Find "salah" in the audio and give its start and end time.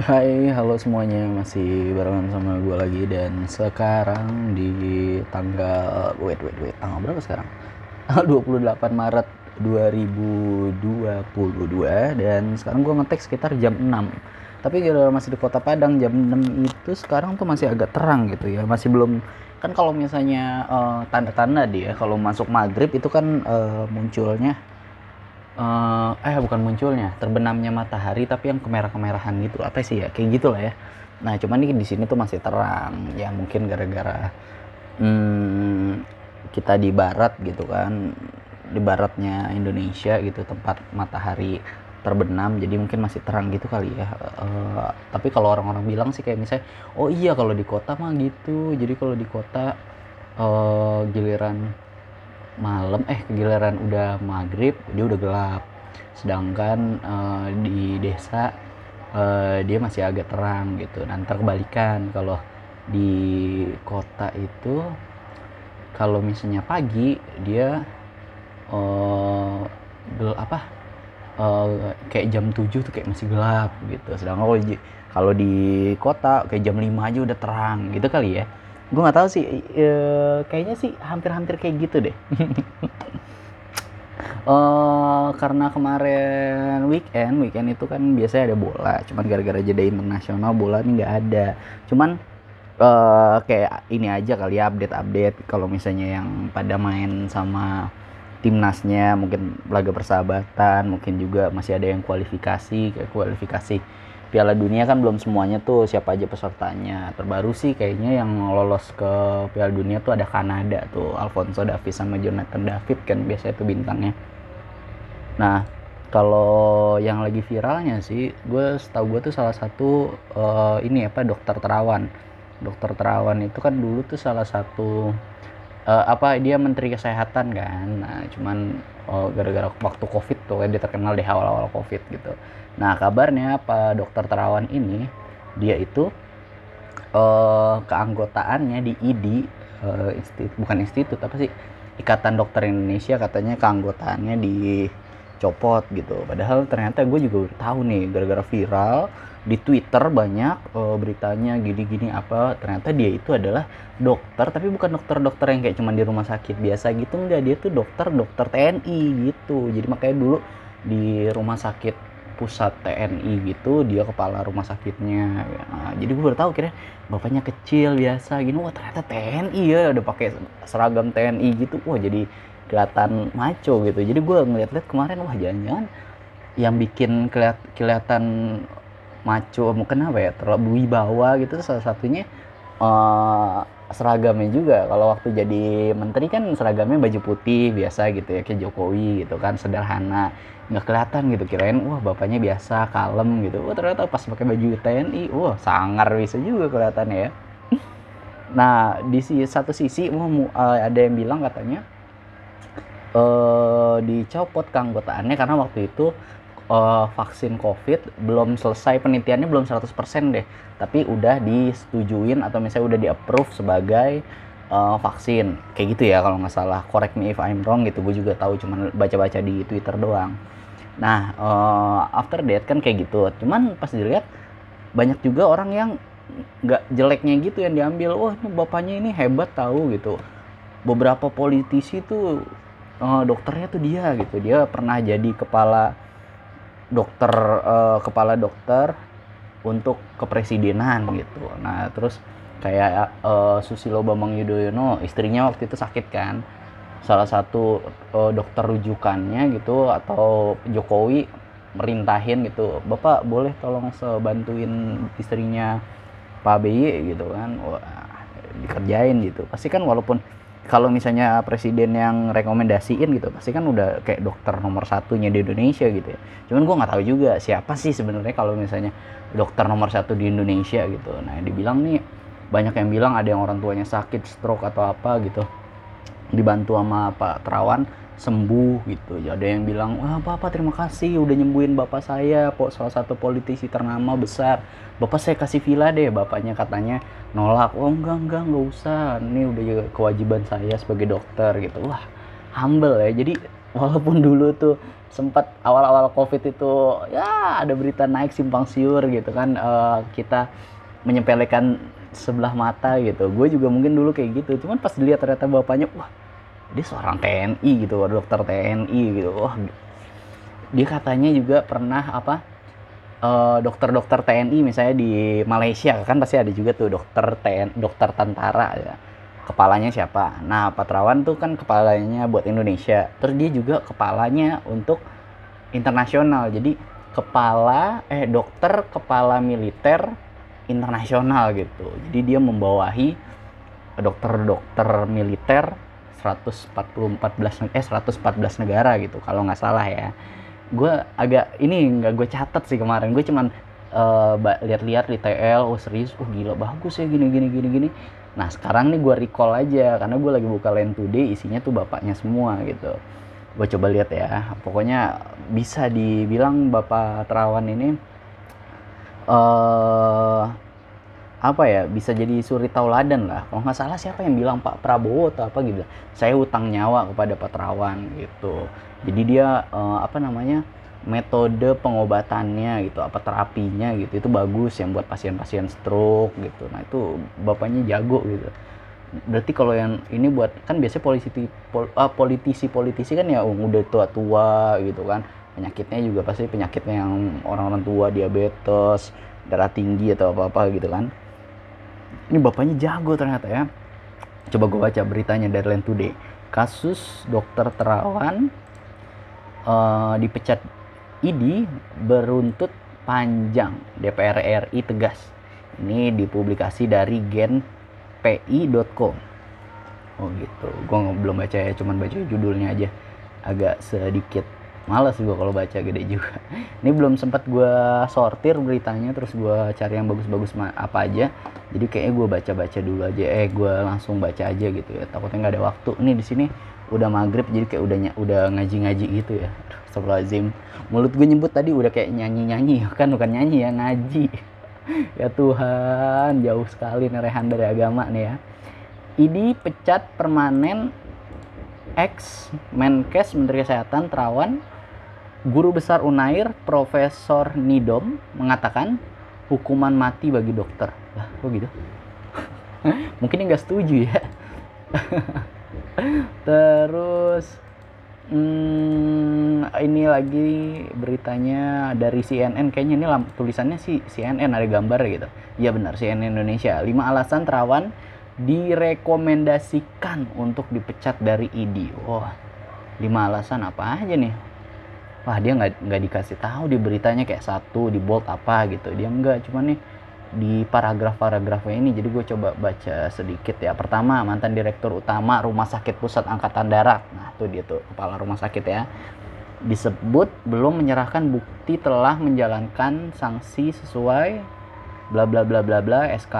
119.34-119.54, 124.18-124.46, 181.60-181.84, 216.54-216.80, 247.06-247.26, 282.68-282.92, 339.58-339.86, 363.76-363.96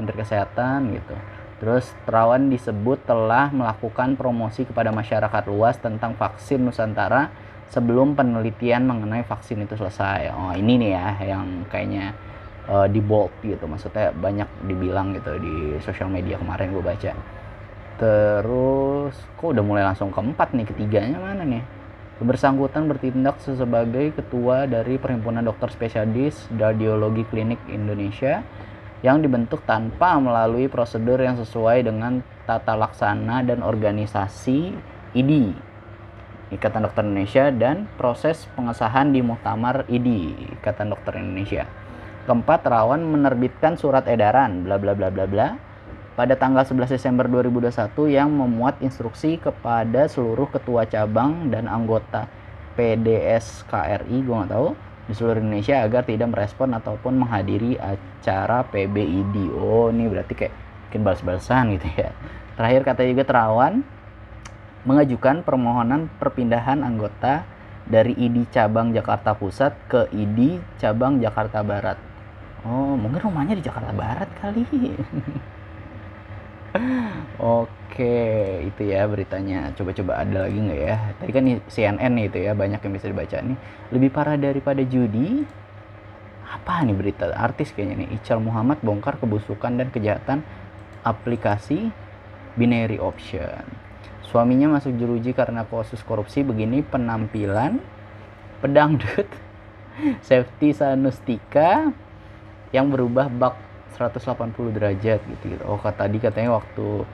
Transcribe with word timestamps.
Menteri 0.00 0.16
Kesehatan 0.24 0.96
gitu. 0.96 1.14
Terus 1.56 1.88
Terawan 2.04 2.52
disebut 2.52 3.04
telah 3.08 3.48
melakukan 3.48 4.16
promosi 4.16 4.68
kepada 4.68 4.92
masyarakat 4.92 5.44
luas 5.48 5.80
tentang 5.80 6.12
vaksin 6.16 6.60
Nusantara 6.60 7.32
sebelum 7.70 8.14
penelitian 8.14 8.86
mengenai 8.86 9.26
vaksin 9.26 9.62
itu 9.62 9.74
selesai. 9.74 10.30
Oh, 10.32 10.52
ini 10.54 10.78
nih 10.78 10.90
ya 10.94 11.08
yang 11.36 11.66
kayaknya 11.66 12.14
uh, 12.70 12.86
di 12.86 13.02
bold 13.02 13.32
gitu. 13.42 13.66
Maksudnya 13.66 14.14
banyak 14.14 14.48
dibilang 14.66 15.14
gitu 15.16 15.38
di 15.38 15.78
sosial 15.82 16.10
media 16.10 16.38
kemarin 16.38 16.70
gue 16.70 16.84
baca. 16.84 17.12
Terus 17.96 19.14
kok 19.40 19.48
udah 19.56 19.64
mulai 19.64 19.82
langsung 19.88 20.12
keempat 20.12 20.52
nih, 20.52 20.66
ketiganya 20.68 21.16
mana 21.16 21.42
nih? 21.42 21.64
Bersangkutan 22.16 22.88
bertindak 22.88 23.40
sebagai 23.44 24.16
ketua 24.16 24.64
dari 24.64 24.96
Perhimpunan 24.96 25.44
Dokter 25.44 25.68
Spesialis 25.68 26.48
Radiologi 26.48 27.28
Klinik 27.28 27.60
Indonesia 27.68 28.40
yang 29.04 29.20
dibentuk 29.20 29.60
tanpa 29.68 30.16
melalui 30.16 30.72
prosedur 30.72 31.20
yang 31.20 31.36
sesuai 31.36 31.84
dengan 31.84 32.24
tata 32.48 32.72
laksana 32.72 33.44
dan 33.44 33.60
organisasi 33.60 34.72
IDI 35.12 35.65
Ikatan 36.54 36.86
Dokter 36.86 37.02
Indonesia 37.02 37.50
dan 37.50 37.90
proses 37.98 38.46
pengesahan 38.54 39.10
di 39.10 39.18
Muktamar 39.22 39.82
IDI 39.90 40.56
Ikatan 40.60 40.94
Dokter 40.94 41.18
Indonesia. 41.18 41.66
Keempat, 42.26 42.66
Rawan 42.66 43.02
menerbitkan 43.06 43.78
surat 43.78 44.06
edaran 44.10 44.62
bla 44.66 44.78
bla 44.78 44.94
bla 44.94 45.10
bla 45.10 45.26
bla 45.26 45.58
pada 46.16 46.32
tanggal 46.32 46.64
11 46.64 46.96
Desember 46.96 47.28
2021 47.28 47.92
yang 48.08 48.32
memuat 48.32 48.80
instruksi 48.80 49.36
kepada 49.36 50.08
seluruh 50.08 50.48
ketua 50.48 50.88
cabang 50.88 51.52
dan 51.52 51.68
anggota 51.68 52.24
PDS 52.72 53.68
KRI, 53.68 54.24
gue 54.24 54.34
nggak 54.34 54.52
tahu, 54.52 54.72
di 55.06 55.12
seluruh 55.12 55.38
Indonesia 55.38 55.84
agar 55.84 56.02
tidak 56.08 56.32
merespon 56.32 56.72
ataupun 56.72 57.20
menghadiri 57.20 57.76
acara 57.78 58.64
PBID. 58.64 59.54
Oh, 59.54 59.92
ini 59.92 60.08
berarti 60.08 60.34
kayak 60.34 60.54
mungkin 60.88 61.00
balas-balasan 61.04 61.64
gitu 61.78 61.88
ya. 61.94 62.10
Terakhir 62.56 62.80
kata 62.88 63.02
juga 63.04 63.22
Terawan, 63.28 63.84
mengajukan 64.86 65.42
permohonan 65.42 66.06
perpindahan 66.22 66.86
anggota 66.86 67.42
dari 67.86 68.14
ID 68.14 68.46
cabang 68.54 68.94
Jakarta 68.94 69.34
Pusat 69.34 69.72
ke 69.90 70.00
ID 70.14 70.62
cabang 70.78 71.18
Jakarta 71.18 71.66
Barat. 71.66 71.98
Oh, 72.62 72.94
mungkin 72.94 73.18
rumahnya 73.22 73.58
di 73.58 73.66
Jakarta 73.66 73.90
Barat 73.90 74.30
kali. 74.38 74.62
Oke, 77.38 78.18
itu 78.62 78.82
ya 78.86 79.06
beritanya. 79.10 79.74
Coba-coba 79.74 80.22
ada 80.22 80.46
lagi 80.46 80.58
nggak 80.58 80.80
ya? 80.82 80.98
Tadi 81.18 81.30
kan 81.34 81.44
CNN 81.66 82.12
nih 82.14 82.26
itu 82.30 82.38
ya, 82.46 82.52
banyak 82.54 82.80
yang 82.82 82.92
bisa 82.94 83.06
dibaca 83.10 83.36
nih. 83.42 83.58
Lebih 83.90 84.10
parah 84.14 84.38
daripada 84.38 84.82
judi. 84.86 85.46
Apa 86.46 86.86
nih 86.86 86.94
berita 86.94 87.34
artis 87.34 87.74
kayaknya 87.74 88.06
nih? 88.06 88.18
Ical 88.18 88.38
Muhammad 88.38 88.78
bongkar 88.82 89.18
kebusukan 89.18 89.78
dan 89.78 89.90
kejahatan 89.90 90.46
aplikasi 91.06 91.90
binary 92.58 92.98
option 92.98 93.85
suaminya 94.26 94.78
masuk 94.78 94.94
jeruji 94.98 95.30
karena 95.32 95.62
kasus 95.66 96.02
korupsi 96.02 96.42
begini 96.42 96.82
penampilan 96.82 97.78
pedangdut 98.58 99.28
safety 100.28 100.74
sanustika 100.74 101.94
yang 102.74 102.90
berubah 102.90 103.30
bak 103.30 103.54
180 103.96 104.76
derajat 104.76 105.20
gitu, 105.24 105.44
gitu. 105.56 105.62
Oh 105.64 105.80
kata 105.80 106.04
tadi 106.04 106.20
katanya 106.20 106.60
waktu 106.60 107.08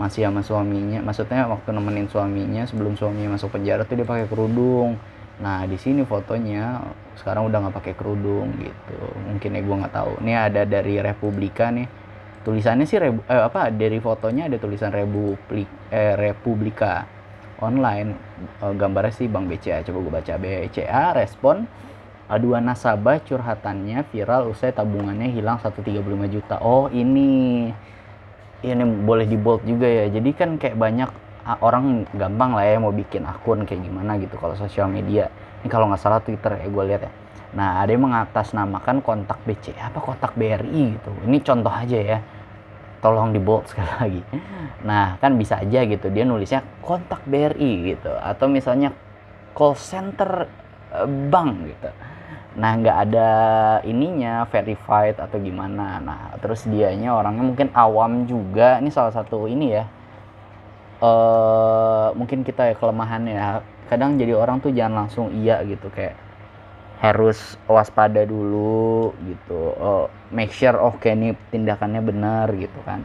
masih 0.00 0.24
sama 0.24 0.40
suaminya, 0.40 1.04
maksudnya 1.04 1.44
waktu 1.44 1.68
nemenin 1.68 2.08
suaminya 2.08 2.64
sebelum 2.64 2.96
suaminya 2.96 3.36
masuk 3.36 3.52
penjara 3.52 3.84
tuh 3.84 4.00
dia 4.00 4.08
pakai 4.08 4.24
kerudung. 4.24 4.96
Nah 5.44 5.68
di 5.68 5.76
sini 5.76 6.00
fotonya 6.08 6.80
sekarang 7.20 7.52
udah 7.52 7.68
nggak 7.68 7.76
pakai 7.76 7.94
kerudung 7.98 8.56
gitu. 8.56 9.00
Mungkin 9.28 9.52
ya 9.52 9.60
gue 9.60 9.76
nggak 9.84 9.92
tahu. 9.92 10.12
Ini 10.24 10.32
ada 10.48 10.62
dari 10.64 10.96
Republika 11.04 11.68
nih. 11.68 11.84
Tulisannya 12.42 12.86
sih 12.90 12.98
eh, 12.98 13.14
apa 13.30 13.70
dari 13.70 14.02
fotonya 14.02 14.50
ada 14.50 14.58
tulisan 14.58 14.90
Republik 14.90 15.70
eh, 15.94 16.18
Republika 16.18 17.06
online. 17.62 18.18
Eh, 18.58 18.74
gambarnya 18.74 19.14
sih 19.14 19.30
Bang 19.30 19.46
BCA. 19.46 19.86
Coba 19.86 19.98
gue 20.02 20.12
baca 20.12 20.34
BCA 20.38 21.14
respon 21.14 21.66
Aduan 22.32 22.64
nasabah 22.64 23.20
curhatannya 23.20 24.08
viral 24.08 24.48
usai 24.48 24.72
tabungannya 24.72 25.28
hilang 25.28 25.60
135 25.60 26.00
juta. 26.32 26.56
Oh, 26.64 26.88
ini 26.88 27.68
ini 28.64 28.82
boleh 29.04 29.28
di 29.28 29.36
bold 29.36 29.68
juga 29.68 29.84
ya. 29.84 30.08
Jadi 30.08 30.30
kan 30.32 30.56
kayak 30.56 30.80
banyak 30.80 31.10
orang 31.60 32.08
gampang 32.16 32.56
lah 32.56 32.64
ya 32.64 32.80
mau 32.80 32.94
bikin 32.94 33.28
akun 33.28 33.68
kayak 33.68 33.84
gimana 33.84 34.16
gitu 34.16 34.38
kalau 34.40 34.56
sosial 34.56 34.88
media. 34.88 35.28
Ini 35.60 35.68
kalau 35.68 35.92
nggak 35.92 36.00
salah 36.00 36.24
Twitter 36.24 36.56
ya 36.56 36.66
gue 36.72 36.84
lihat 36.88 37.02
ya. 37.04 37.12
Nah, 37.52 37.84
ada 37.84 37.92
yang 37.92 38.08
mengatasnamakan 38.08 39.04
kontak 39.04 39.38
BC 39.44 39.76
apa 39.76 40.00
kontak 40.00 40.32
BRI 40.34 40.96
gitu. 40.96 41.12
Ini 41.28 41.38
contoh 41.44 41.72
aja 41.72 41.98
ya. 42.00 42.18
Tolong 43.02 43.34
di 43.34 43.40
bold 43.42 43.66
sekali 43.70 43.92
lagi. 43.98 44.22
Nah, 44.86 45.20
kan 45.20 45.36
bisa 45.36 45.60
aja 45.60 45.84
gitu 45.84 46.06
dia 46.08 46.24
nulisnya 46.24 46.64
kontak 46.80 47.20
BRI 47.28 47.94
gitu 47.96 48.12
atau 48.16 48.46
misalnya 48.48 48.94
call 49.52 49.76
center 49.76 50.48
eh, 50.96 51.08
bank 51.08 51.52
gitu 51.68 51.90
nah 52.52 52.76
nggak 52.76 52.98
ada 53.08 53.30
ininya 53.88 54.44
verified 54.52 55.16
atau 55.16 55.40
gimana 55.40 55.96
nah 56.04 56.36
terus 56.36 56.68
dianya 56.68 57.16
orangnya 57.16 57.44
mungkin 57.48 57.72
awam 57.72 58.28
juga 58.28 58.76
ini 58.76 58.92
salah 58.92 59.08
satu 59.08 59.48
ini 59.48 59.72
ya 59.72 59.88
uh, 61.00 62.12
mungkin 62.12 62.44
kita 62.44 62.72
ya 62.72 62.74
kelemahannya 62.76 63.32
ya 63.32 63.48
kadang 63.88 64.20
jadi 64.20 64.36
orang 64.36 64.60
tuh 64.60 64.68
jangan 64.68 65.04
langsung 65.08 65.32
iya 65.32 65.64
gitu 65.64 65.88
kayak 65.88 66.12
harus 67.02 67.58
waspada 67.66 68.22
dulu 68.22 69.10
gitu. 69.26 69.74
Uh, 69.74 70.06
make 70.30 70.54
sure 70.54 70.78
oh 70.78 70.94
kayak 70.94 71.18
ini 71.18 71.28
tindakannya 71.50 71.98
benar 71.98 72.46
gitu 72.54 72.78
kan. 72.86 73.02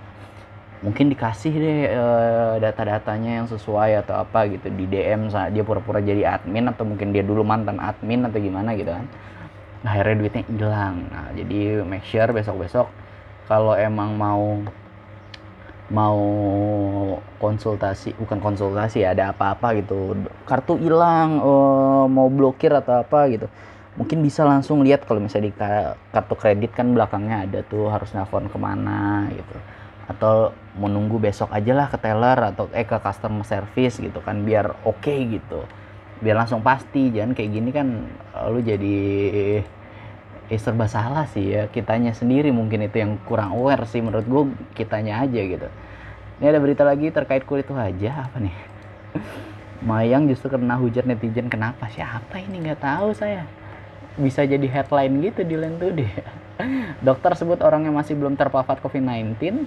Mungkin 0.86 1.10
dikasih 1.10 1.54
deh 1.58 1.80
uh, 1.98 2.54
data-datanya 2.62 3.42
yang 3.42 3.48
sesuai 3.50 4.06
atau 4.06 4.22
apa 4.22 4.46
gitu. 4.54 4.70
Di 4.70 4.86
DM 4.86 5.34
saat 5.34 5.58
dia 5.58 5.66
pura-pura 5.66 5.98
jadi 5.98 6.38
admin 6.38 6.70
atau 6.70 6.86
mungkin 6.86 7.10
dia 7.10 7.26
dulu 7.26 7.42
mantan 7.42 7.82
admin 7.82 8.30
atau 8.30 8.38
gimana 8.38 8.78
gitu 8.78 8.94
kan. 8.94 9.10
Nah, 9.82 9.90
akhirnya 9.98 10.16
duitnya 10.22 10.44
hilang. 10.46 10.96
Nah 11.10 11.34
jadi 11.34 11.82
make 11.82 12.06
sure 12.06 12.30
besok 12.30 12.56
besok 12.62 12.88
kalau 13.50 13.74
emang 13.74 14.14
mau 14.14 14.62
mau 15.90 16.20
konsultasi 17.42 18.14
bukan 18.22 18.38
konsultasi 18.38 19.02
ada 19.02 19.34
apa-apa 19.34 19.74
gitu. 19.82 20.14
Kartu 20.46 20.78
hilang 20.78 21.42
uh, 21.42 22.06
mau 22.06 22.30
blokir 22.30 22.70
atau 22.70 23.02
apa 23.02 23.26
gitu 23.34 23.50
mungkin 23.98 24.22
bisa 24.22 24.46
langsung 24.46 24.86
lihat 24.86 25.04
kalau 25.10 25.18
misalnya 25.18 25.50
di 25.50 25.54
kartu 26.14 26.36
kredit 26.38 26.72
kan 26.78 26.94
belakangnya 26.94 27.50
ada 27.50 27.60
tuh 27.66 27.90
harus 27.90 28.14
nelfon 28.14 28.46
ke 28.46 28.58
mana 28.62 29.26
gitu. 29.34 29.58
Atau 30.08 30.54
menunggu 30.78 31.18
besok 31.20 31.52
aja 31.52 31.74
lah 31.74 31.90
ke 31.90 31.98
teller 31.98 32.38
atau 32.54 32.70
eh 32.72 32.86
ke 32.86 32.96
customer 33.02 33.44
service 33.44 33.98
gitu 33.98 34.22
kan 34.22 34.46
biar 34.46 34.78
oke 34.86 35.02
okay 35.02 35.42
gitu. 35.42 35.66
Biar 36.22 36.38
langsung 36.38 36.62
pasti 36.62 37.10
jangan 37.10 37.34
kayak 37.34 37.52
gini 37.52 37.70
kan 37.74 38.06
lu 38.54 38.62
jadi 38.62 38.98
eh 40.48 40.60
serba 40.62 40.86
salah 40.86 41.26
sih 41.26 41.58
ya. 41.58 41.66
Kitanya 41.74 42.14
sendiri 42.14 42.54
mungkin 42.54 42.86
itu 42.86 43.02
yang 43.02 43.18
kurang 43.26 43.58
aware 43.58 43.84
sih 43.90 44.00
menurut 44.00 44.30
gue 44.30 44.44
kitanya 44.78 45.26
aja 45.26 45.42
gitu. 45.42 45.68
Ini 46.38 46.54
ada 46.54 46.62
berita 46.62 46.86
lagi 46.86 47.10
terkait 47.10 47.50
kulit 47.50 47.66
wajah 47.66 48.30
apa 48.30 48.38
nih? 48.38 48.56
Mayang 49.90 50.30
justru 50.30 50.54
kena 50.54 50.78
hujan 50.78 51.10
netizen 51.10 51.50
kenapa? 51.50 51.90
Siapa 51.90 52.38
ini? 52.46 52.62
Nggak 52.62 52.86
tahu 52.86 53.10
saya 53.18 53.57
bisa 54.18 54.42
jadi 54.44 54.66
headline 54.66 55.22
gitu 55.22 55.46
di 55.46 55.56
deh 55.56 56.12
dokter 57.06 57.32
sebut 57.38 57.62
orang 57.62 57.86
yang 57.86 57.96
masih 57.96 58.18
belum 58.18 58.34
terpapar 58.34 58.82
COVID-19 58.82 59.66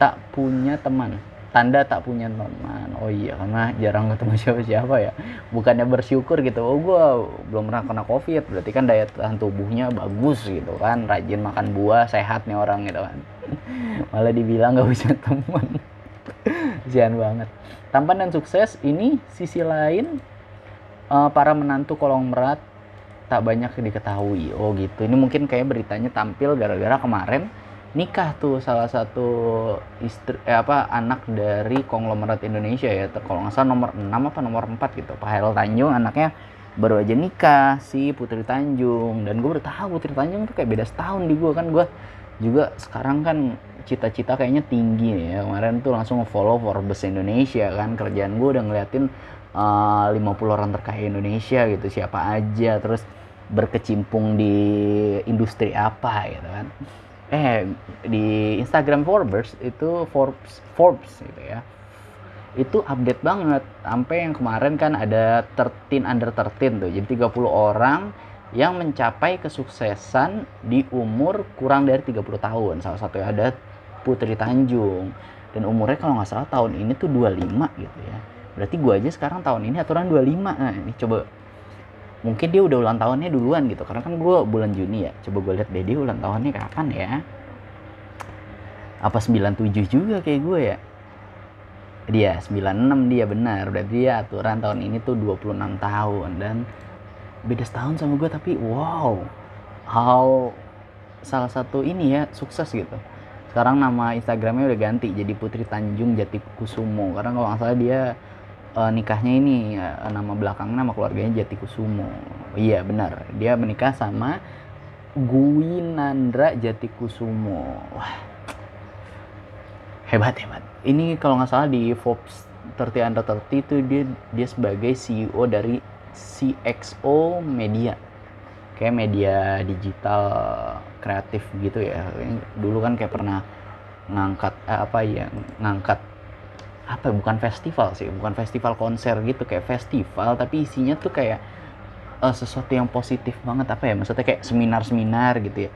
tak 0.00 0.16
punya 0.32 0.80
teman. 0.80 1.20
Tanda 1.50 1.82
tak 1.82 2.06
punya 2.06 2.30
teman. 2.30 2.88
Oh 3.02 3.10
iya 3.10 3.34
karena 3.34 3.74
jarang 3.82 4.08
ketemu 4.14 4.34
siapa-siapa 4.38 4.94
ya. 5.02 5.12
Bukannya 5.50 5.84
bersyukur 5.84 6.40
gitu 6.46 6.62
oh 6.62 6.78
gue 6.78 7.04
belum 7.50 7.68
pernah 7.68 7.82
kena 7.84 8.02
covid. 8.06 8.46
Berarti 8.48 8.70
kan 8.70 8.86
daya 8.86 9.04
tahan 9.10 9.36
tubuhnya 9.36 9.90
bagus 9.90 10.46
gitu 10.46 10.78
kan. 10.78 11.04
Rajin 11.10 11.42
makan 11.42 11.74
buah 11.74 12.06
sehat 12.06 12.46
nih 12.46 12.56
orang 12.56 12.86
gitu 12.86 13.02
kan. 13.02 13.18
Malah 14.14 14.32
dibilang 14.32 14.78
gak 14.78 14.88
punya 14.88 15.12
teman. 15.26 15.66
Sian 16.88 17.14
banget. 17.18 17.48
Tampan 17.90 18.16
dan 18.22 18.30
sukses 18.30 18.78
ini 18.86 19.18
sisi 19.34 19.60
lain 19.66 20.22
uh, 21.10 21.28
para 21.34 21.50
menantu 21.52 21.98
kolong 21.98 22.30
merat 22.30 22.62
tak 23.30 23.46
banyak 23.46 23.70
diketahui. 23.70 24.50
Oh 24.58 24.74
gitu. 24.74 25.06
Ini 25.06 25.14
mungkin 25.14 25.46
kayak 25.46 25.70
beritanya 25.70 26.10
tampil 26.10 26.58
gara-gara 26.58 26.98
kemarin 26.98 27.46
nikah 27.90 28.38
tuh 28.38 28.62
salah 28.62 28.86
satu 28.86 29.26
istri 29.98 30.38
eh, 30.46 30.54
apa 30.54 30.86
anak 30.90 31.26
dari 31.26 31.82
konglomerat 31.86 32.42
Indonesia 32.42 32.90
ya. 32.90 33.06
Kalau 33.10 33.46
nggak 33.46 33.54
salah 33.54 33.70
nomor 33.70 33.94
6 33.94 34.10
apa 34.10 34.38
nomor 34.42 34.62
4 34.66 34.98
gitu. 34.98 35.12
Pak 35.14 35.28
Hairul 35.30 35.54
Tanjung 35.54 35.94
anaknya 35.94 36.34
baru 36.78 37.02
aja 37.02 37.14
nikah 37.14 37.78
si 37.78 38.10
Putri 38.10 38.42
Tanjung. 38.42 39.22
Dan 39.22 39.38
gue 39.38 39.48
baru 39.58 39.62
tahu 39.62 39.98
Putri 39.98 40.10
Tanjung 40.10 40.50
tuh 40.50 40.54
kayak 40.58 40.70
beda 40.70 40.84
setahun 40.86 41.22
di 41.30 41.34
gue 41.38 41.50
kan 41.54 41.66
gue 41.70 41.84
juga 42.42 42.74
sekarang 42.82 43.22
kan 43.22 43.38
cita-cita 43.86 44.34
kayaknya 44.34 44.66
tinggi 44.66 45.14
nih 45.14 45.26
ya. 45.38 45.40
Kemarin 45.46 45.82
tuh 45.82 45.94
langsung 45.94 46.22
follow 46.26 46.58
Forbes 46.58 47.02
Indonesia 47.06 47.70
kan. 47.74 47.94
Kerjaan 47.94 48.38
gue 48.38 48.48
udah 48.58 48.64
ngeliatin 48.66 49.06
uh, 49.54 50.14
50 50.14 50.18
orang 50.46 50.70
terkaya 50.74 51.10
Indonesia 51.10 51.66
gitu. 51.66 51.86
Siapa 51.90 52.38
aja. 52.38 52.78
Terus 52.78 53.02
berkecimpung 53.50 54.38
di 54.38 54.54
industri 55.26 55.74
apa 55.74 56.30
gitu 56.30 56.48
kan. 56.48 56.66
Eh 57.30 57.66
di 58.06 58.58
Instagram 58.62 59.02
Forbes 59.02 59.54
itu 59.62 60.06
Forbes 60.10 60.62
Forbes 60.78 61.12
gitu 61.18 61.42
ya. 61.42 61.60
Itu 62.58 62.82
update 62.82 63.22
banget. 63.22 63.62
Sampai 63.82 64.26
yang 64.26 64.34
kemarin 64.34 64.74
kan 64.74 64.94
ada 64.98 65.46
13 65.54 66.06
under 66.06 66.30
13 66.34 66.82
tuh. 66.82 66.90
Jadi 66.90 67.06
30 67.18 67.46
orang 67.46 68.10
yang 68.50 68.74
mencapai 68.82 69.38
kesuksesan 69.38 70.42
di 70.66 70.82
umur 70.90 71.46
kurang 71.54 71.86
dari 71.86 72.02
30 72.02 72.18
tahun. 72.38 72.82
Salah 72.82 72.98
satu 72.98 73.22
ada 73.22 73.54
Putri 74.02 74.34
Tanjung. 74.34 75.14
Dan 75.50 75.66
umurnya 75.66 75.98
kalau 75.98 76.18
nggak 76.18 76.30
salah 76.30 76.48
tahun 76.50 76.78
ini 76.78 76.94
tuh 76.98 77.10
25 77.10 77.46
gitu 77.78 78.00
ya. 78.06 78.18
Berarti 78.54 78.76
gua 78.78 78.98
aja 78.98 79.10
sekarang 79.10 79.42
tahun 79.46 79.70
ini 79.70 79.76
aturan 79.82 80.10
25 80.10 80.42
nah 80.42 80.74
ini 80.74 80.92
coba 80.98 81.26
mungkin 82.20 82.48
dia 82.52 82.60
udah 82.60 82.78
ulang 82.84 82.98
tahunnya 83.00 83.32
duluan 83.32 83.64
gitu 83.72 83.82
karena 83.88 84.04
kan 84.04 84.14
gue 84.20 84.36
bulan 84.44 84.70
Juni 84.76 85.08
ya. 85.08 85.12
Coba 85.24 85.38
gue 85.40 85.52
lihat 85.60 85.68
deh 85.72 85.84
dia 85.84 85.96
ulang 85.96 86.20
tahunnya 86.20 86.50
kapan 86.52 86.86
ya? 86.92 87.10
Apa 89.00 89.16
97 89.16 89.88
juga 89.88 90.20
kayak 90.20 90.40
gue 90.44 90.60
ya? 90.60 90.76
Dia 92.10 92.32
96 92.44 93.12
dia 93.12 93.24
benar. 93.24 93.64
Berarti 93.72 93.92
dia 93.96 94.12
aturan 94.20 94.60
tahun 94.60 94.78
ini 94.84 94.96
tuh 95.00 95.16
26 95.16 95.56
tahun 95.80 96.30
dan 96.36 96.56
beda 97.40 97.64
setahun 97.64 98.04
sama 98.04 98.20
gue 98.20 98.28
tapi 98.28 98.60
wow. 98.60 99.16
How 99.88 100.52
salah 101.24 101.48
satu 101.48 101.80
ini 101.80 102.12
ya 102.16 102.28
sukses 102.36 102.68
gitu. 102.68 102.96
Sekarang 103.50 103.82
nama 103.82 104.14
Instagramnya 104.14 104.70
udah 104.70 104.78
ganti 104.78 105.10
jadi 105.10 105.32
Putri 105.34 105.66
Tanjung 105.66 106.14
Jati 106.14 106.38
Kusumo 106.54 107.16
karena 107.18 107.34
kalau 107.34 107.46
nggak 107.50 107.58
salah 107.58 107.76
dia 107.76 108.00
uh, 108.74 108.90
nikahnya 108.90 109.32
ini 109.38 109.56
uh, 109.78 110.10
nama 110.10 110.32
belakangnya 110.34 110.82
nama 110.86 110.92
keluarganya 110.94 111.42
Jati 111.42 111.56
Kusumo. 111.58 112.06
iya 112.58 112.82
benar, 112.82 113.26
dia 113.38 113.54
menikah 113.54 113.94
sama 113.94 114.42
Gwinandra 115.14 116.54
Jati 116.54 116.86
Kusumo. 116.94 117.82
Wah. 117.94 118.14
Hebat 120.10 120.38
hebat. 120.42 120.62
Ini 120.82 121.14
kalau 121.22 121.38
nggak 121.38 121.50
salah 121.50 121.70
di 121.70 121.94
Forbes 121.94 122.46
30 122.74 123.14
under 123.14 123.22
30 123.22 123.62
itu 123.62 123.74
dia 123.86 124.02
dia 124.34 124.46
sebagai 124.46 124.92
CEO 124.98 125.42
dari 125.46 125.78
CXO 126.14 127.42
Media. 127.42 127.94
Kayak 128.74 128.96
media 128.96 129.60
digital 129.60 130.22
kreatif 131.04 131.44
gitu 131.60 131.84
ya. 131.84 132.10
Dulu 132.58 132.80
kan 132.80 132.96
kayak 132.96 133.12
pernah 133.12 133.44
ngangkat 134.10 134.54
eh, 134.66 134.80
apa 134.82 134.98
ya 135.06 135.26
ngangkat 135.62 136.00
apa 136.90 137.08
ya, 137.08 137.14
bukan 137.14 137.36
festival 137.38 137.94
sih 137.94 138.10
bukan 138.10 138.34
festival 138.34 138.74
konser 138.74 139.14
gitu 139.22 139.46
kayak 139.46 139.62
festival 139.62 140.34
tapi 140.34 140.66
isinya 140.66 140.98
tuh 140.98 141.14
kayak 141.14 141.38
uh, 142.20 142.34
sesuatu 142.36 142.70
yang 142.76 142.86
positif 142.86 143.34
banget 143.42 143.66
apa 143.72 143.84
ya 143.88 143.94
maksudnya 143.96 144.24
kayak 144.24 144.44
seminar-seminar 144.44 145.40
gitu 145.40 145.68
ya. 145.68 145.72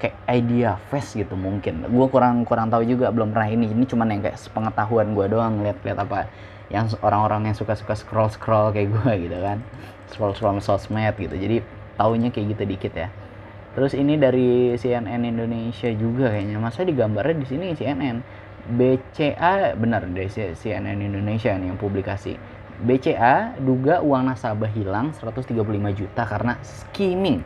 Kayak 0.00 0.16
idea 0.32 0.70
fest 0.88 1.12
gitu 1.12 1.36
mungkin. 1.36 1.84
Gue 1.84 2.06
kurang 2.08 2.48
kurang 2.48 2.72
tahu 2.72 2.88
juga 2.88 3.12
belum 3.12 3.36
pernah 3.36 3.52
ini 3.52 3.68
ini 3.68 3.84
cuman 3.84 4.16
yang 4.16 4.20
kayak 4.24 4.40
sepengetahuan 4.40 5.12
gue 5.12 5.26
doang 5.28 5.60
lihat-lihat 5.60 5.98
apa 6.00 6.24
yang 6.72 6.88
orang-orang 7.04 7.52
yang 7.52 7.56
suka-suka 7.56 7.92
scroll-scroll 7.92 8.72
kayak 8.72 8.88
gue 8.88 9.12
gitu 9.28 9.38
kan. 9.44 9.60
Scroll-scroll 10.08 10.64
sosmed 10.64 11.16
gitu 11.20 11.36
jadi 11.36 11.60
taunya 12.00 12.32
kayak 12.32 12.56
gitu 12.56 12.62
dikit 12.64 12.92
ya. 12.96 13.08
Terus 13.70 13.92
ini 13.94 14.16
dari 14.16 14.74
CNN 14.74 15.22
Indonesia 15.22 15.92
juga 15.94 16.32
kayaknya 16.32 16.58
masa 16.58 16.82
digambarnya 16.82 17.36
di 17.38 17.46
sini 17.46 17.66
CNN 17.76 18.16
BCA 18.68 19.78
benar 19.78 20.04
dari 20.10 20.28
CNN 20.30 21.00
Indonesia 21.00 21.54
nih 21.56 21.72
yang 21.72 21.80
publikasi 21.80 22.36
BCA 22.80 23.60
duga 23.60 24.00
uang 24.00 24.32
nasabah 24.32 24.72
hilang 24.72 25.12
135 25.12 25.52
juta 25.96 26.22
karena 26.24 26.56
skimming 26.64 27.44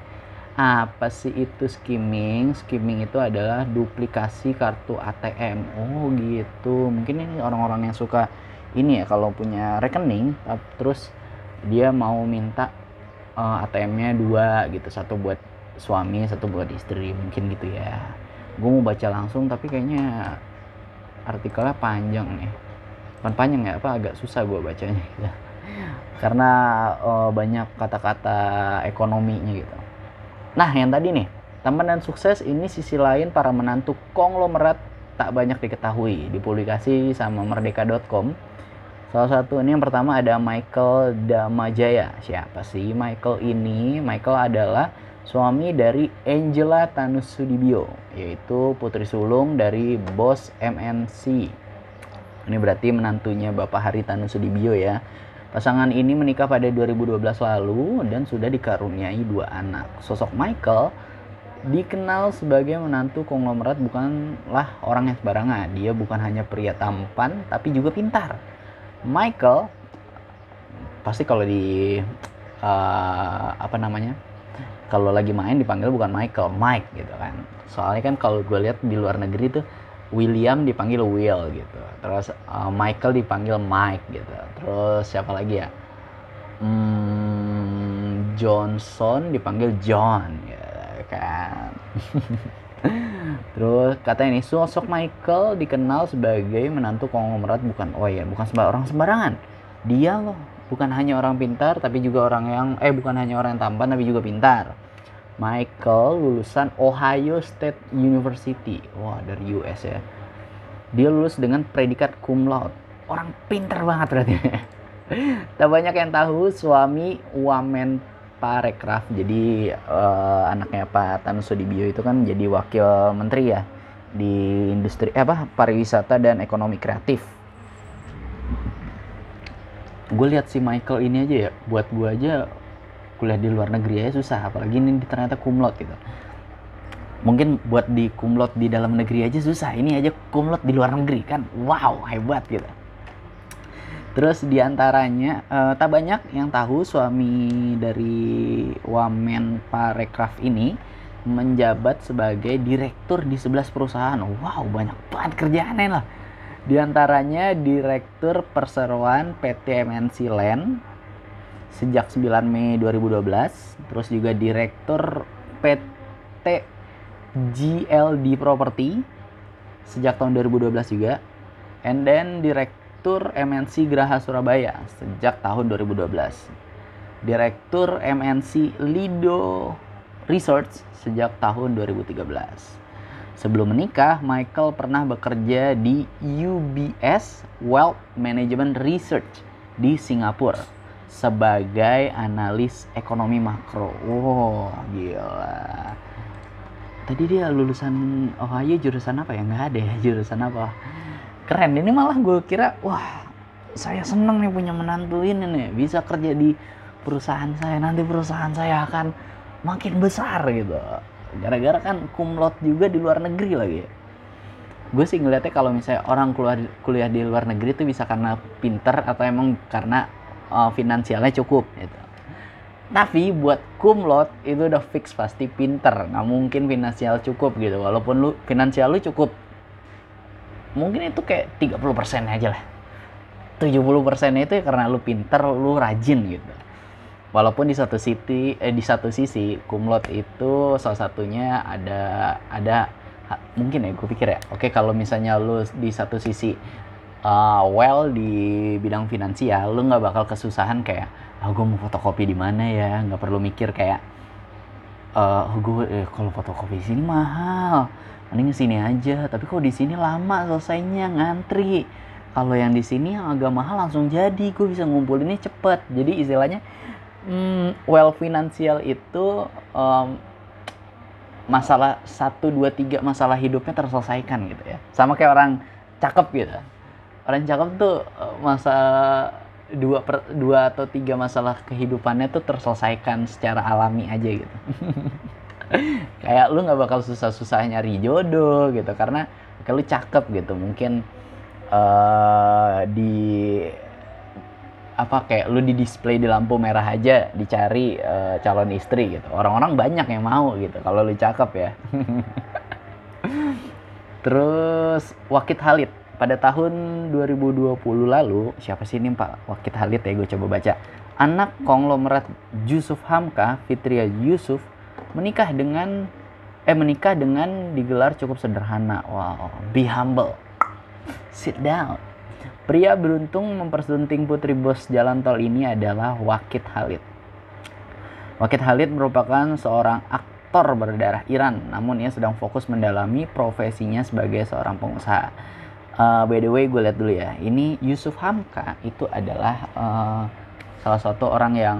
apa 0.54 1.10
sih 1.10 1.34
itu 1.34 1.66
skimming? 1.66 2.54
Skimming 2.54 3.02
itu 3.02 3.18
adalah 3.18 3.66
duplikasi 3.66 4.54
kartu 4.54 4.94
ATM. 4.94 5.66
Oh 5.74 6.14
gitu. 6.14 6.94
Mungkin 6.94 7.26
ini 7.26 7.36
orang-orang 7.42 7.90
yang 7.90 7.96
suka 7.96 8.30
ini 8.78 9.02
ya 9.02 9.04
kalau 9.06 9.34
punya 9.34 9.82
rekening 9.82 10.34
terus 10.78 11.10
dia 11.66 11.90
mau 11.90 12.22
minta 12.22 12.70
uh, 13.34 13.62
eh, 13.62 13.66
ATM-nya 13.66 14.14
dua 14.14 14.70
gitu, 14.70 14.86
satu 14.94 15.18
buat 15.18 15.38
suami, 15.74 16.22
satu 16.30 16.46
buat 16.46 16.70
istri, 16.70 17.10
mungkin 17.10 17.50
gitu 17.50 17.74
ya. 17.74 17.98
Gue 18.54 18.70
mau 18.78 18.94
baca 18.94 19.10
langsung 19.10 19.50
tapi 19.50 19.66
kayaknya 19.66 20.38
artikelnya 21.24 21.74
panjang 21.76 22.28
nih. 22.38 22.50
Bukan 23.20 23.32
panjang 23.36 23.62
ya, 23.64 23.72
apa 23.80 23.88
agak 23.96 24.14
susah 24.20 24.44
gue 24.44 24.60
bacanya 24.60 25.00
gitu. 25.00 25.28
Karena 26.22 26.50
uh, 27.00 27.30
banyak 27.34 27.66
kata-kata 27.76 28.80
ekonominya 28.86 29.52
gitu 29.52 29.76
Nah, 30.54 30.70
yang 30.70 30.94
tadi 30.94 31.10
nih, 31.10 31.26
teman 31.66 31.90
dan 31.90 31.98
sukses 31.98 32.38
ini 32.38 32.70
sisi 32.70 32.94
lain 32.94 33.34
para 33.34 33.50
menantu 33.50 33.98
konglomerat 34.14 34.78
tak 35.18 35.34
banyak 35.34 35.58
diketahui. 35.58 36.30
Dipublikasi 36.30 37.10
sama 37.10 37.42
merdeka.com. 37.42 38.38
Salah 39.10 39.30
satu 39.30 39.58
ini 39.58 39.74
yang 39.74 39.82
pertama 39.82 40.14
ada 40.14 40.38
Michael 40.38 41.26
Damajaya. 41.26 42.14
Siapa 42.22 42.62
sih 42.62 42.94
Michael 42.94 43.42
ini? 43.42 43.98
Michael 43.98 44.50
adalah 44.50 44.94
suami 45.24 45.72
dari 45.72 46.12
Angela 46.28 46.84
Tanusudibio, 46.92 47.88
yaitu 48.12 48.76
putri 48.76 49.08
sulung 49.08 49.56
dari 49.56 49.96
bos 49.96 50.52
MNC. 50.60 51.48
Ini 52.44 52.56
berarti 52.60 52.92
menantunya 52.92 53.48
Bapak 53.48 53.88
Hari 53.90 54.04
Tanusudibio 54.04 54.76
ya. 54.76 55.00
Pasangan 55.56 55.88
ini 55.94 56.12
menikah 56.12 56.44
pada 56.44 56.68
2012 56.68 57.16
lalu 57.40 58.04
dan 58.10 58.28
sudah 58.28 58.52
dikaruniai 58.52 59.22
dua 59.24 59.48
anak. 59.48 59.86
Sosok 60.04 60.34
Michael 60.36 60.92
dikenal 61.64 62.36
sebagai 62.36 62.76
menantu 62.76 63.24
konglomerat 63.24 63.80
bukanlah 63.80 64.76
orang 64.84 65.08
yang 65.08 65.16
sembarangan. 65.22 65.72
Dia 65.72 65.96
bukan 65.96 66.20
hanya 66.20 66.44
pria 66.44 66.76
tampan 66.76 67.48
tapi 67.48 67.72
juga 67.72 67.94
pintar. 67.94 68.36
Michael 69.06 69.72
pasti 71.00 71.24
kalau 71.24 71.46
di 71.46 71.96
uh, 72.60 73.48
apa 73.56 73.76
namanya? 73.80 74.33
Kalau 74.92 75.10
lagi 75.10 75.32
main 75.32 75.56
dipanggil 75.56 75.88
bukan 75.88 76.12
Michael, 76.12 76.52
Mike 76.54 76.88
gitu 76.94 77.14
kan. 77.16 77.34
Soalnya 77.72 78.02
kan 78.04 78.14
kalau 78.20 78.44
gue 78.44 78.58
lihat 78.60 78.78
di 78.84 78.94
luar 78.94 79.16
negeri 79.16 79.60
tuh 79.60 79.64
William 80.12 80.62
dipanggil 80.62 81.02
Will 81.02 81.50
gitu. 81.50 81.80
Terus 82.04 82.30
uh, 82.46 82.70
Michael 82.70 83.24
dipanggil 83.24 83.56
Mike 83.58 84.04
gitu. 84.12 84.34
Terus 84.60 85.04
siapa 85.08 85.32
lagi 85.34 85.64
ya? 85.64 85.68
Hmm, 86.62 88.36
Johnson 88.38 89.34
dipanggil 89.34 89.74
John 89.82 90.38
ya 90.46 91.02
kan. 91.10 91.70
Terus 93.56 93.96
katanya 94.04 94.38
ini 94.38 94.44
sosok 94.44 94.86
Michael 94.86 95.58
dikenal 95.58 96.06
sebagai 96.06 96.64
menantu 96.70 97.08
konglomerat 97.08 97.64
bukan 97.64 97.96
oh 97.96 98.06
ya 98.06 98.22
bukan 98.28 98.44
sembarang 98.46 98.70
orang 98.70 98.84
sembarangan. 98.86 99.32
Dia 99.88 100.20
loh 100.20 100.53
bukan 100.74 100.90
hanya 100.90 101.22
orang 101.22 101.38
pintar 101.38 101.78
tapi 101.78 102.02
juga 102.02 102.26
orang 102.26 102.44
yang 102.50 102.68
eh 102.82 102.90
bukan 102.90 103.14
hanya 103.14 103.38
orang 103.38 103.54
yang 103.54 103.62
tampan 103.62 103.94
tapi 103.94 104.02
juga 104.02 104.20
pintar 104.20 104.74
Michael 105.34 106.22
lulusan 106.22 106.70
Ohio 106.78 107.42
State 107.42 107.78
University. 107.90 108.78
Wah, 108.94 109.18
dari 109.26 109.50
US 109.58 109.82
ya. 109.82 109.98
Dia 110.94 111.10
lulus 111.10 111.34
dengan 111.34 111.66
predikat 111.66 112.14
cum 112.22 112.46
laude. 112.46 112.74
Orang 113.10 113.34
pinter 113.50 113.82
banget 113.82 114.08
berarti. 114.14 114.34
tak 115.58 115.68
banyak 115.68 115.94
yang 115.94 116.14
tahu 116.14 116.54
suami 116.54 117.18
Wamen 117.34 117.98
Parekraf. 118.38 119.10
Jadi 119.10 119.74
uh, 119.74 120.54
anaknya 120.54 120.86
Pak 120.86 121.26
Tan 121.26 121.42
Sudibyo 121.42 121.90
itu 121.90 121.98
kan 121.98 122.22
jadi 122.22 122.46
wakil 122.46 123.18
menteri 123.18 123.50
ya 123.50 123.66
di 124.14 124.70
industri 124.70 125.10
eh, 125.10 125.26
apa 125.26 125.50
pariwisata 125.50 126.22
dan 126.22 126.38
ekonomi 126.38 126.78
kreatif. 126.78 127.33
Gue 130.14 130.30
lihat 130.30 130.46
si 130.46 130.62
Michael 130.62 131.10
ini 131.10 131.26
aja 131.26 131.36
ya, 131.48 131.50
buat 131.66 131.86
gue 131.90 132.08
aja 132.08 132.46
kuliah 133.18 133.38
di 133.38 133.46
luar 133.50 133.70
negeri 133.70 134.02
ya 134.02 134.10
susah 134.10 134.50
apalagi 134.50 134.78
ini 134.78 134.98
ternyata 135.06 135.38
kumlot 135.38 135.74
gitu. 135.78 135.94
Mungkin 137.24 137.62
buat 137.66 137.88
di 137.88 138.12
kumlot 138.12 138.52
di 138.54 138.68
dalam 138.68 139.00
negeri 139.00 139.24
aja 139.24 139.40
susah 139.40 139.72
ini 139.74 139.96
aja 139.96 140.12
kumlot 140.34 140.60
di 140.62 140.72
luar 140.74 140.92
negeri 140.94 141.24
kan. 141.24 141.46
Wow 141.56 142.04
hebat 142.06 142.44
gitu. 142.50 142.66
Terus 144.14 144.46
di 144.46 144.62
antaranya 144.62 145.42
uh, 145.50 145.72
tak 145.74 145.90
banyak 145.90 146.30
yang 146.30 146.46
tahu 146.46 146.86
suami 146.86 147.74
dari 147.74 148.70
Wamen 148.86 149.58
Parekraf 149.72 150.38
ini 150.38 150.78
menjabat 151.24 152.04
sebagai 152.04 152.54
direktur 152.62 153.26
di 153.26 153.34
11 153.34 153.74
perusahaan. 153.74 154.20
Wow 154.20 154.68
banyak 154.70 154.94
banget 155.10 155.32
kerjaannya 155.34 155.88
lah 155.90 156.04
di 156.64 156.80
antaranya 156.80 157.52
direktur 157.52 158.40
perseroan 158.56 159.36
PT 159.36 159.84
MNC 159.84 160.32
Land 160.32 160.80
sejak 161.76 162.08
9 162.08 162.24
Mei 162.48 162.80
2012 162.80 163.20
terus 163.92 164.06
juga 164.08 164.32
direktur 164.32 165.28
PT 165.60 166.64
GLD 167.52 168.26
Property 168.40 169.04
sejak 169.84 170.16
tahun 170.16 170.40
2012 170.40 170.94
juga 170.96 171.20
and 171.84 172.08
then 172.08 172.40
direktur 172.40 173.28
MNC 173.36 173.84
Graha 173.84 174.16
Surabaya 174.24 174.80
sejak 174.96 175.44
tahun 175.44 175.68
2012 175.68 176.08
direktur 177.28 178.00
MNC 178.00 178.80
Lido 178.80 179.76
Research 180.24 180.80
sejak 180.96 181.36
tahun 181.44 181.76
2013 181.76 182.83
Sebelum 183.34 183.74
menikah, 183.74 184.22
Michael 184.22 184.70
pernah 184.78 185.02
bekerja 185.02 185.74
di 185.74 186.06
UBS 186.22 187.42
Wealth 187.58 187.98
Management 188.14 188.78
Research 188.78 189.42
di 189.74 189.98
Singapura 189.98 190.62
sebagai 191.10 192.14
analis 192.14 192.86
ekonomi 192.94 193.42
makro. 193.42 193.90
Wow, 194.06 194.70
gila. 194.94 195.94
Tadi 197.04 197.22
dia 197.26 197.50
lulusan 197.50 197.94
Ohio 198.38 198.78
jurusan 198.78 199.22
apa 199.22 199.34
ya? 199.34 199.42
Nggak 199.42 199.62
ada 199.70 199.78
ya 199.82 199.94
jurusan 199.98 200.40
apa. 200.40 200.70
Keren, 201.44 201.76
ini 201.76 201.90
malah 201.90 202.16
gue 202.16 202.38
kira, 202.48 202.78
wah 202.80 203.28
saya 203.74 204.00
seneng 204.06 204.40
nih 204.40 204.50
punya 204.50 204.72
menantu 204.72 205.26
ini 205.26 205.44
nih. 205.44 205.68
Bisa 205.74 206.00
kerja 206.06 206.32
di 206.32 206.54
perusahaan 207.04 207.52
saya, 207.60 207.76
nanti 207.82 208.00
perusahaan 208.00 208.54
saya 208.54 208.86
akan 208.88 209.12
makin 209.66 210.00
besar 210.00 210.40
gitu. 210.48 210.78
Gara-gara 211.42 211.78
kan 211.82 212.06
kumlot 212.14 212.58
juga 212.62 212.86
di 212.86 212.98
luar 212.98 213.18
negeri 213.18 213.52
lagi 213.54 213.82
gue 214.94 215.06
sih 215.10 215.18
ngeliatnya 215.18 215.50
kalau 215.50 215.74
misalnya 215.74 216.06
orang 216.06 216.30
keluar 216.30 216.54
kuliah 216.86 217.10
di 217.10 217.26
luar 217.26 217.50
negeri 217.50 217.74
itu 217.74 217.82
bisa 217.82 218.06
karena 218.06 218.38
pinter 218.62 219.02
atau 219.02 219.26
emang 219.26 219.58
karena 219.66 220.06
uh, 220.54 220.70
finansialnya 220.70 221.34
cukup 221.42 221.66
gitu. 221.74 221.98
Tapi 222.94 223.34
buat 223.34 223.58
kumlot 223.82 224.30
itu 224.46 224.70
udah 224.70 224.78
fix 224.94 225.10
pasti 225.10 225.50
pinter, 225.50 225.90
nggak 225.90 226.26
mungkin 226.28 226.70
finansial 226.70 227.18
cukup 227.26 227.58
gitu. 227.58 227.82
Walaupun 227.82 228.14
lu 228.22 228.30
finansial 228.46 228.94
lu 228.94 229.02
cukup, 229.02 229.34
mungkin 230.78 231.10
itu 231.10 231.20
kayak 231.26 231.58
30% 231.58 232.30
aja 232.30 232.54
lah. 232.54 232.62
70% 233.58 234.46
itu 234.46 234.52
ya 234.52 234.62
karena 234.62 234.86
lu 234.86 235.02
pinter, 235.02 235.42
lu 235.42 235.74
rajin 235.74 236.38
gitu. 236.38 236.52
Walaupun 237.34 237.66
di 237.66 237.74
satu 237.74 237.98
sisi, 237.98 238.54
eh, 238.54 238.70
di 238.70 238.78
satu 238.78 239.10
sisi 239.10 239.58
kumlot 239.66 240.06
itu 240.14 240.78
salah 240.78 240.94
satunya 240.94 241.66
ada 241.66 242.38
ada 242.46 242.86
mungkin 243.58 243.82
ya 243.82 243.90
gue 243.90 244.06
pikir 244.06 244.28
ya. 244.30 244.38
Oke 244.54 244.70
kalau 244.70 244.94
misalnya 244.94 245.34
lu 245.34 245.66
di 245.82 245.90
satu 245.90 246.22
sisi 246.22 246.54
uh, 247.26 247.66
well 247.66 248.06
di 248.06 248.76
bidang 248.78 249.10
finansial 249.10 249.74
lu 249.74 249.82
nggak 249.82 249.98
bakal 249.98 250.24
kesusahan 250.30 250.86
kayak 250.86 251.10
ah 251.42 251.50
gue 251.50 251.64
mau 251.66 251.74
fotokopi 251.82 252.22
di 252.22 252.38
mana 252.38 252.70
ya? 252.70 253.02
Nggak 253.02 253.18
perlu 253.18 253.42
mikir 253.42 253.74
kayak 253.74 253.98
uh, 255.18 255.50
oh, 255.50 255.58
gue 255.58 255.90
eh, 255.90 256.06
kalau 256.14 256.30
fotokopi 256.30 256.78
sini 256.86 257.02
mahal 257.02 257.90
mending 258.30 258.54
sini 258.54 258.78
aja. 258.78 259.26
Tapi 259.26 259.42
kok 259.50 259.58
di 259.58 259.74
sini 259.74 259.98
lama 259.98 260.46
selesainya 260.46 261.10
ngantri. 261.10 261.82
Kalau 262.34 262.54
yang 262.54 262.74
di 262.74 262.82
sini 262.82 263.18
yang 263.18 263.30
agak 263.30 263.50
mahal 263.50 263.74
langsung 263.74 264.06
jadi 264.06 264.54
gue 264.54 264.66
bisa 264.70 264.86
ngumpulinnya 264.86 265.38
cepet. 265.38 265.82
Jadi 265.90 266.22
istilahnya 266.22 266.62
hmm, 267.26 267.68
well 267.88 268.12
finansial 268.16 268.80
itu 268.84 269.48
um, 269.72 270.16
masalah 271.44 272.00
satu 272.08 272.48
dua 272.48 272.72
tiga 272.72 273.04
masalah 273.04 273.36
hidupnya 273.36 273.76
terselesaikan 273.76 274.48
gitu 274.48 274.64
ya. 274.64 274.78
Sama 274.96 275.12
kayak 275.16 275.32
orang 275.36 275.50
cakep 276.00 276.26
gitu. 276.32 276.58
Orang 277.24 277.42
cakep 277.44 277.68
tuh 277.76 277.94
eh, 278.04 278.34
masa 278.40 278.76
dua 279.72 280.04
per, 280.04 280.24
dua 280.36 280.72
atau 280.72 280.84
tiga 280.88 281.16
masalah 281.16 281.60
kehidupannya 281.64 282.28
tuh 282.32 282.44
terselesaikan 282.44 283.28
secara 283.28 283.64
alami 283.64 284.08
aja 284.08 284.28
gitu. 284.28 284.56
Kayak 286.22 286.52
lu 286.52 286.60
nggak 286.62 286.80
bakal 286.80 287.00
susah-susah 287.00 287.64
nyari 287.66 287.98
jodoh 287.98 288.70
gitu 288.72 288.92
karena 288.96 289.28
kalau 289.64 289.80
cakep 289.80 290.24
gitu. 290.32 290.52
Mungkin 290.56 291.00
uh, 291.72 292.84
di 292.88 293.64
apa 294.94 295.26
kayak 295.26 295.50
lu 295.50 295.58
di 295.58 295.74
display 295.74 296.22
di 296.22 296.30
lampu 296.30 296.54
merah 296.54 296.86
aja 296.86 297.34
dicari 297.34 297.98
uh, 297.98 298.38
calon 298.38 298.70
istri 298.70 299.18
gitu. 299.18 299.26
Orang-orang 299.34 299.74
banyak 299.74 300.06
yang 300.06 300.22
mau 300.22 300.54
gitu 300.54 300.78
kalau 300.86 301.02
lu 301.02 301.18
cakep 301.18 301.50
ya. 301.58 301.70
Terus 304.24 305.04
Wakit 305.26 305.58
Halid. 305.60 305.90
Pada 306.14 306.38
tahun 306.38 306.72
2020 307.10 307.74
lalu 308.06 308.54
siapa 308.62 308.86
sih 308.86 309.02
ini 309.02 309.10
Pak? 309.10 309.50
Wakit 309.50 309.74
Halid 309.74 310.06
ya 310.06 310.14
gue 310.14 310.28
coba 310.30 310.46
baca. 310.46 310.78
Anak 311.18 311.58
konglomerat 311.66 312.30
Yusuf 312.70 313.02
Hamka 313.10 313.58
Fitria 313.66 314.06
Yusuf 314.06 314.62
menikah 315.18 315.50
dengan 315.50 316.06
eh 316.64 316.74
menikah 316.74 317.18
dengan 317.18 317.74
digelar 317.74 318.14
cukup 318.14 318.38
sederhana. 318.38 319.02
Wow 319.10 319.50
be 319.74 319.90
humble. 319.90 320.38
Sit 321.34 321.58
down 321.58 322.13
pria 322.64 322.96
beruntung 322.96 323.60
mempersunting 323.60 324.24
putri 324.24 324.56
bos 324.56 324.88
jalan 324.88 325.20
tol 325.20 325.36
ini 325.36 325.68
adalah 325.68 326.16
Wakit 326.16 326.64
Halid 326.72 327.02
Wakit 328.34 328.66
Halid 328.66 328.90
merupakan 328.90 329.54
seorang 329.54 330.02
aktor 330.10 330.74
berdarah 330.74 331.22
Iran 331.30 331.70
namun 331.70 332.02
ia 332.02 332.10
sedang 332.10 332.34
fokus 332.34 332.66
mendalami 332.66 333.30
profesinya 333.30 334.02
sebagai 334.02 334.42
seorang 334.42 334.74
pengusaha. 334.74 335.30
Uh, 335.94 336.26
by 336.26 336.42
the 336.42 336.50
way 336.50 336.66
gue 336.66 336.82
lihat 336.82 336.98
dulu 336.98 337.14
ya. 337.14 337.38
Ini 337.38 337.78
Yusuf 337.78 338.18
Hamka 338.18 338.74
itu 338.82 339.06
adalah 339.06 339.70
uh, 339.78 340.24
salah 340.82 340.98
satu 340.98 341.30
orang 341.30 341.54
yang 341.54 341.78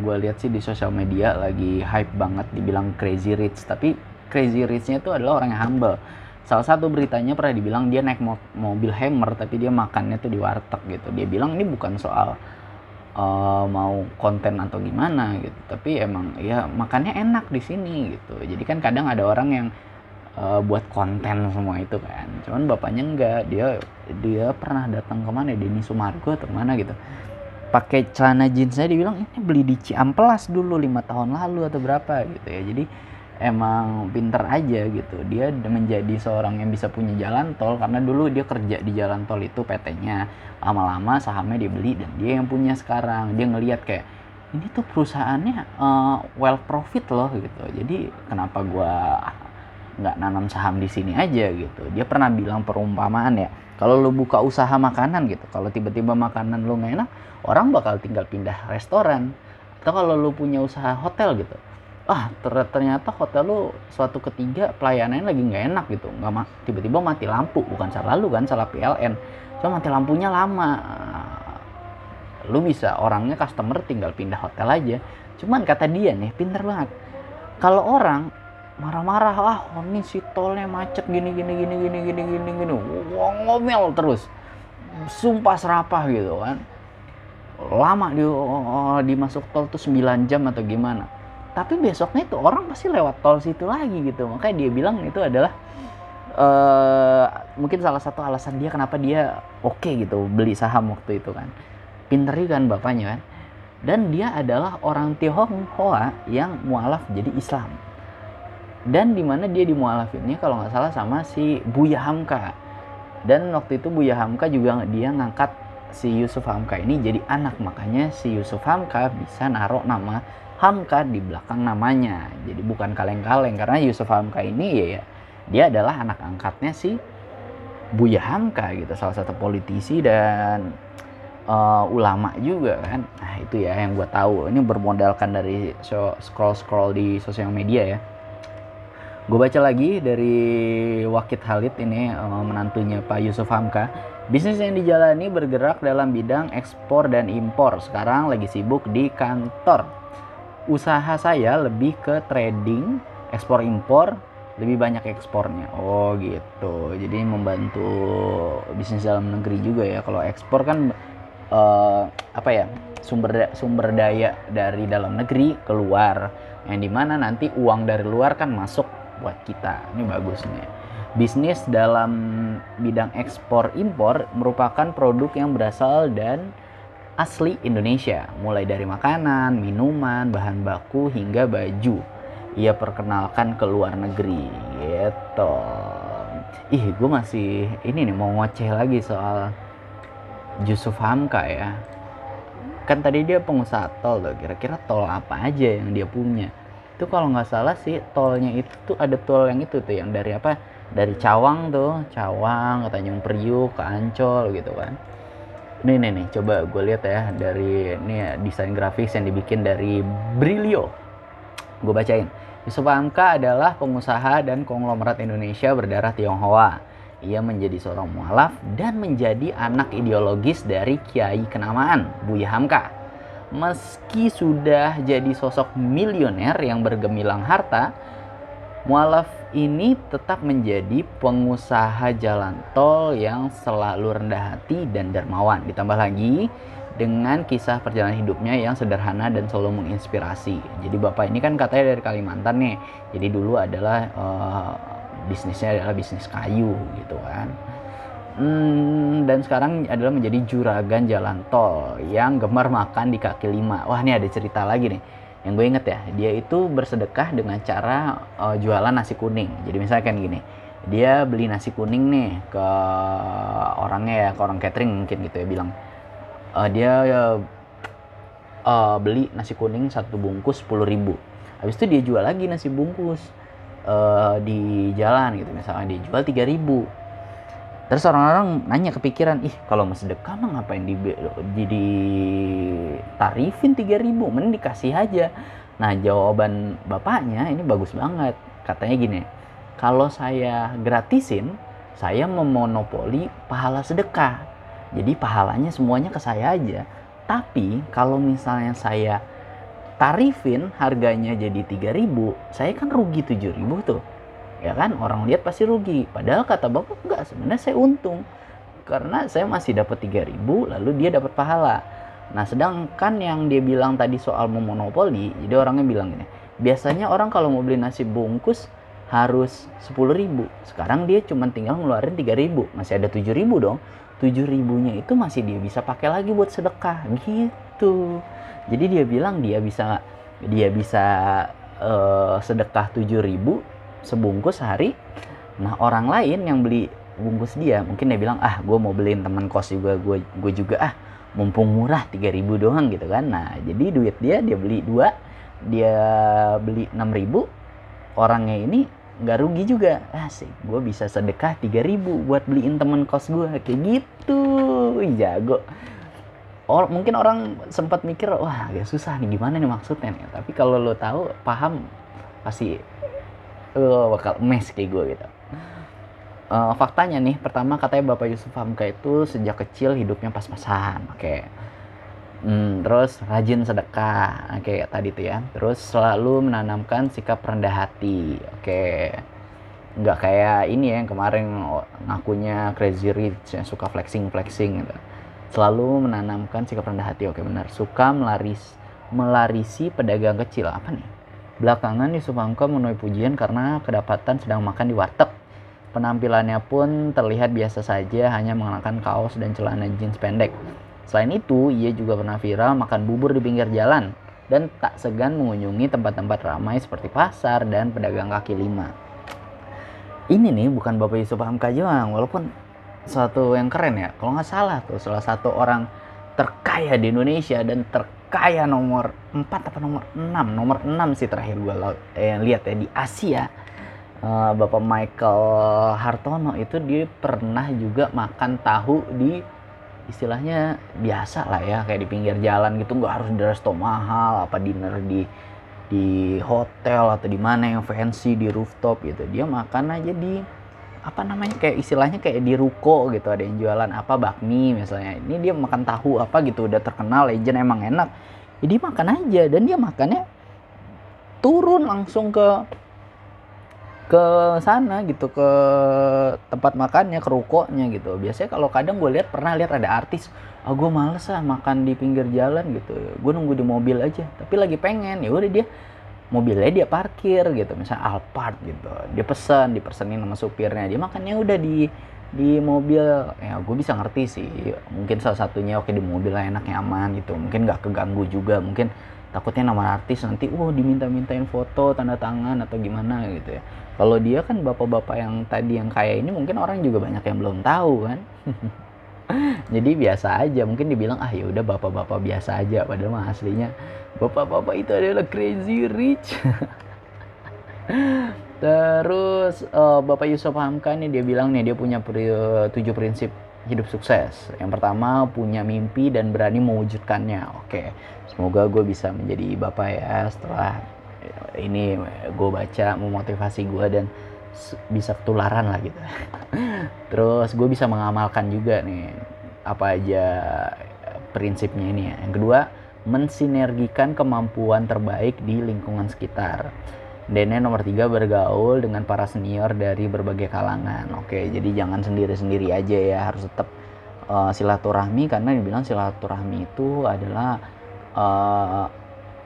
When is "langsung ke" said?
451.88-452.48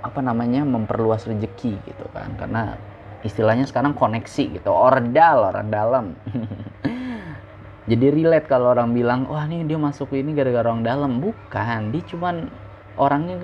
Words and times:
apa 0.01 0.21
namanya 0.25 0.65
memperluas 0.65 1.29
rezeki 1.29 1.77
gitu 1.85 2.09
kan. 2.17 2.33
Karena 2.41 2.73
istilahnya 3.21 3.69
sekarang 3.69 3.93
koneksi 3.93 4.57
gitu, 4.57 4.71
ordal 4.73 5.53
orang 5.53 5.69
dalam. 5.69 6.07
jadi 7.91 8.07
relate 8.17 8.49
kalau 8.49 8.73
orang 8.73 8.97
bilang, 8.97 9.29
wah 9.29 9.45
nih 9.45 9.61
dia 9.69 9.77
masuk 9.77 10.17
ini 10.17 10.33
gara-gara 10.33 10.73
orang 10.73 10.89
dalam. 10.89 11.21
Bukan, 11.21 11.93
dia 11.93 12.03
cuman 12.09 12.49
orangnya 12.97 13.37